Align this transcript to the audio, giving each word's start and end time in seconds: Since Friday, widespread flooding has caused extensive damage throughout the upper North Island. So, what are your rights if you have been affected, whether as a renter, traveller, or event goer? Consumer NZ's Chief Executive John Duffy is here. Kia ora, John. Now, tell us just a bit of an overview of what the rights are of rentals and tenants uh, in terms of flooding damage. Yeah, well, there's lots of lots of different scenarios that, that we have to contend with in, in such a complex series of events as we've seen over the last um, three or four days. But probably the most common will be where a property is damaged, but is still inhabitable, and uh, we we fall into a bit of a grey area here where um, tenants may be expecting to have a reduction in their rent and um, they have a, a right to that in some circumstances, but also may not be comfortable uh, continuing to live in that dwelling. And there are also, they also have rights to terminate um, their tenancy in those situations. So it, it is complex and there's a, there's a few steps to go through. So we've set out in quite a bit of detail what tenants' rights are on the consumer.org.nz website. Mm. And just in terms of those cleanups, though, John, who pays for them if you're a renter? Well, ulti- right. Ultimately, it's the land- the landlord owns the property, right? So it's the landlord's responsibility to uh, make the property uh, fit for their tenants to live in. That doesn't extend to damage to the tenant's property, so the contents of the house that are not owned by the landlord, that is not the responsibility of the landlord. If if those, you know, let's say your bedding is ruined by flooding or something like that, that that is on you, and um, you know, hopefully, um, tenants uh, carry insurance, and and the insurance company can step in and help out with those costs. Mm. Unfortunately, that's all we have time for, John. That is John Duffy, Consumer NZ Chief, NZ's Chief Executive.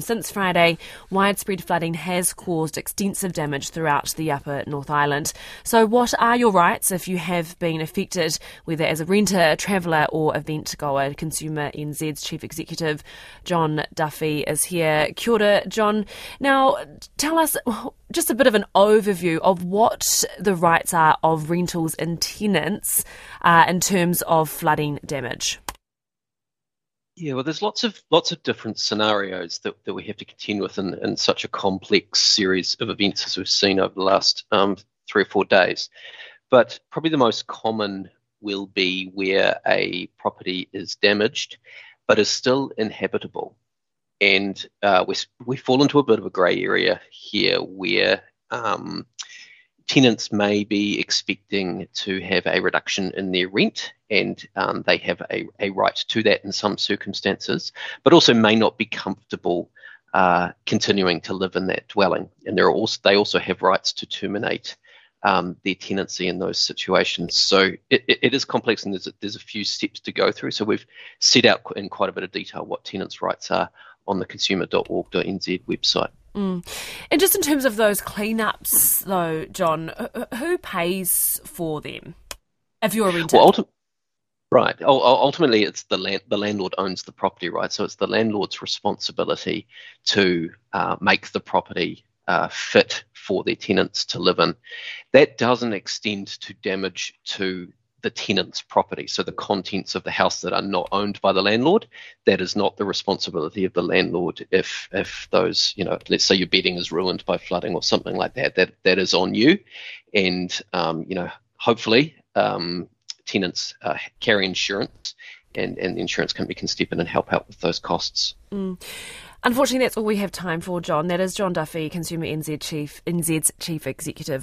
Since 0.00 0.30
Friday, 0.30 0.78
widespread 1.10 1.62
flooding 1.62 1.94
has 1.94 2.32
caused 2.32 2.78
extensive 2.78 3.32
damage 3.32 3.70
throughout 3.70 4.14
the 4.16 4.30
upper 4.30 4.64
North 4.66 4.90
Island. 4.90 5.32
So, 5.64 5.86
what 5.86 6.14
are 6.18 6.36
your 6.36 6.50
rights 6.52 6.90
if 6.90 7.08
you 7.08 7.18
have 7.18 7.58
been 7.58 7.80
affected, 7.80 8.38
whether 8.64 8.84
as 8.84 9.00
a 9.00 9.04
renter, 9.04 9.56
traveller, 9.56 10.06
or 10.10 10.36
event 10.36 10.74
goer? 10.78 11.14
Consumer 11.14 11.70
NZ's 11.72 12.22
Chief 12.22 12.44
Executive 12.44 13.02
John 13.44 13.84
Duffy 13.94 14.40
is 14.40 14.64
here. 14.64 15.08
Kia 15.16 15.32
ora, 15.32 15.62
John. 15.68 16.06
Now, 16.38 16.76
tell 17.16 17.38
us 17.38 17.56
just 18.12 18.30
a 18.30 18.34
bit 18.34 18.46
of 18.46 18.54
an 18.54 18.64
overview 18.74 19.38
of 19.38 19.64
what 19.64 20.24
the 20.38 20.54
rights 20.54 20.92
are 20.92 21.16
of 21.22 21.50
rentals 21.50 21.94
and 21.94 22.20
tenants 22.20 23.04
uh, 23.42 23.64
in 23.68 23.80
terms 23.80 24.22
of 24.22 24.48
flooding 24.48 24.98
damage. 25.04 25.60
Yeah, 27.20 27.34
well, 27.34 27.44
there's 27.44 27.60
lots 27.60 27.84
of 27.84 28.00
lots 28.08 28.32
of 28.32 28.42
different 28.42 28.78
scenarios 28.78 29.58
that, 29.58 29.74
that 29.84 29.92
we 29.92 30.04
have 30.04 30.16
to 30.16 30.24
contend 30.24 30.62
with 30.62 30.78
in, 30.78 30.94
in 31.04 31.18
such 31.18 31.44
a 31.44 31.48
complex 31.48 32.18
series 32.18 32.78
of 32.80 32.88
events 32.88 33.26
as 33.26 33.36
we've 33.36 33.46
seen 33.46 33.78
over 33.78 33.92
the 33.94 34.02
last 34.02 34.46
um, 34.52 34.78
three 35.06 35.20
or 35.22 35.26
four 35.26 35.44
days. 35.44 35.90
But 36.50 36.80
probably 36.90 37.10
the 37.10 37.18
most 37.18 37.46
common 37.46 38.08
will 38.40 38.64
be 38.68 39.10
where 39.12 39.60
a 39.66 40.06
property 40.18 40.70
is 40.72 40.96
damaged, 40.96 41.58
but 42.08 42.18
is 42.18 42.30
still 42.30 42.72
inhabitable, 42.78 43.54
and 44.22 44.66
uh, 44.82 45.04
we 45.06 45.14
we 45.44 45.58
fall 45.58 45.82
into 45.82 45.98
a 45.98 46.04
bit 46.04 46.18
of 46.18 46.24
a 46.24 46.30
grey 46.30 46.62
area 46.62 47.02
here 47.10 47.58
where 47.58 48.22
um, 48.50 49.04
tenants 49.90 50.30
may 50.30 50.62
be 50.62 51.00
expecting 51.00 51.88
to 51.92 52.20
have 52.20 52.46
a 52.46 52.60
reduction 52.60 53.10
in 53.16 53.32
their 53.32 53.48
rent 53.48 53.92
and 54.08 54.46
um, 54.54 54.84
they 54.86 54.96
have 54.96 55.20
a, 55.32 55.48
a 55.58 55.70
right 55.70 55.96
to 56.06 56.22
that 56.22 56.44
in 56.44 56.52
some 56.52 56.78
circumstances, 56.78 57.72
but 58.04 58.12
also 58.12 58.32
may 58.32 58.54
not 58.54 58.78
be 58.78 58.84
comfortable 58.84 59.68
uh, 60.14 60.52
continuing 60.64 61.20
to 61.20 61.32
live 61.32 61.56
in 61.56 61.66
that 61.66 61.88
dwelling. 61.88 62.28
And 62.46 62.56
there 62.56 62.66
are 62.66 62.72
also, 62.72 63.00
they 63.02 63.16
also 63.16 63.40
have 63.40 63.62
rights 63.62 63.92
to 63.94 64.06
terminate 64.06 64.76
um, 65.24 65.56
their 65.64 65.74
tenancy 65.74 66.28
in 66.28 66.38
those 66.38 66.60
situations. 66.60 67.36
So 67.36 67.72
it, 67.90 68.04
it 68.06 68.32
is 68.32 68.44
complex 68.44 68.84
and 68.84 68.94
there's 68.94 69.08
a, 69.08 69.12
there's 69.18 69.34
a 69.34 69.40
few 69.40 69.64
steps 69.64 69.98
to 69.98 70.12
go 70.12 70.30
through. 70.30 70.52
So 70.52 70.64
we've 70.64 70.86
set 71.18 71.46
out 71.46 71.62
in 71.74 71.88
quite 71.88 72.10
a 72.10 72.12
bit 72.12 72.22
of 72.22 72.30
detail 72.30 72.64
what 72.64 72.84
tenants' 72.84 73.22
rights 73.22 73.50
are 73.50 73.68
on 74.06 74.18
the 74.18 74.26
consumer.org.nz 74.26 75.64
website. 75.64 76.10
Mm. 76.34 76.66
And 77.10 77.20
just 77.20 77.34
in 77.34 77.42
terms 77.42 77.64
of 77.64 77.76
those 77.76 78.00
cleanups, 78.00 79.04
though, 79.04 79.46
John, 79.46 79.92
who 80.36 80.58
pays 80.58 81.40
for 81.44 81.80
them 81.80 82.14
if 82.82 82.94
you're 82.94 83.08
a 83.08 83.12
renter? 83.12 83.36
Well, 83.36 83.52
ulti- 83.52 83.68
right. 84.52 84.80
Ultimately, 84.82 85.64
it's 85.64 85.84
the 85.84 85.98
land- 85.98 86.22
the 86.28 86.38
landlord 86.38 86.74
owns 86.78 87.02
the 87.02 87.12
property, 87.12 87.48
right? 87.48 87.72
So 87.72 87.84
it's 87.84 87.96
the 87.96 88.06
landlord's 88.06 88.62
responsibility 88.62 89.66
to 90.06 90.50
uh, 90.72 90.96
make 91.00 91.32
the 91.32 91.40
property 91.40 92.04
uh, 92.28 92.48
fit 92.48 93.02
for 93.12 93.42
their 93.42 93.56
tenants 93.56 94.04
to 94.06 94.18
live 94.20 94.38
in. 94.38 94.54
That 95.12 95.36
doesn't 95.36 95.72
extend 95.72 96.28
to 96.42 96.54
damage 96.54 97.14
to 97.24 97.72
the 98.02 98.10
tenant's 98.10 98.62
property, 98.62 99.06
so 99.06 99.22
the 99.22 99.32
contents 99.32 99.94
of 99.94 100.04
the 100.04 100.10
house 100.10 100.40
that 100.40 100.52
are 100.52 100.62
not 100.62 100.88
owned 100.92 101.20
by 101.20 101.32
the 101.32 101.42
landlord, 101.42 101.86
that 102.26 102.40
is 102.40 102.56
not 102.56 102.76
the 102.76 102.84
responsibility 102.84 103.64
of 103.64 103.72
the 103.72 103.82
landlord. 103.82 104.46
If 104.50 104.88
if 104.92 105.28
those, 105.30 105.72
you 105.76 105.84
know, 105.84 105.98
let's 106.08 106.24
say 106.24 106.34
your 106.34 106.48
bedding 106.48 106.76
is 106.76 106.92
ruined 106.92 107.24
by 107.24 107.38
flooding 107.38 107.74
or 107.74 107.82
something 107.82 108.16
like 108.16 108.34
that, 108.34 108.54
that 108.56 108.72
that 108.84 108.98
is 108.98 109.14
on 109.14 109.34
you, 109.34 109.58
and 110.14 110.60
um, 110.72 111.04
you 111.08 111.14
know, 111.14 111.30
hopefully, 111.56 112.14
um, 112.34 112.88
tenants 113.26 113.74
uh, 113.82 113.98
carry 114.20 114.46
insurance, 114.46 115.14
and 115.54 115.78
and 115.78 115.96
the 115.96 116.00
insurance 116.00 116.32
company 116.32 116.54
can 116.54 116.68
step 116.68 116.92
in 116.92 117.00
and 117.00 117.08
help 117.08 117.32
out 117.32 117.46
with 117.48 117.60
those 117.60 117.78
costs. 117.78 118.34
Mm. 118.52 118.80
Unfortunately, 119.42 119.86
that's 119.86 119.96
all 119.96 120.04
we 120.04 120.16
have 120.16 120.30
time 120.30 120.60
for, 120.60 120.82
John. 120.82 121.06
That 121.06 121.18
is 121.18 121.34
John 121.34 121.54
Duffy, 121.54 121.88
Consumer 121.88 122.26
NZ 122.26 122.60
Chief, 122.60 123.02
NZ's 123.06 123.50
Chief 123.58 123.86
Executive. 123.86 124.38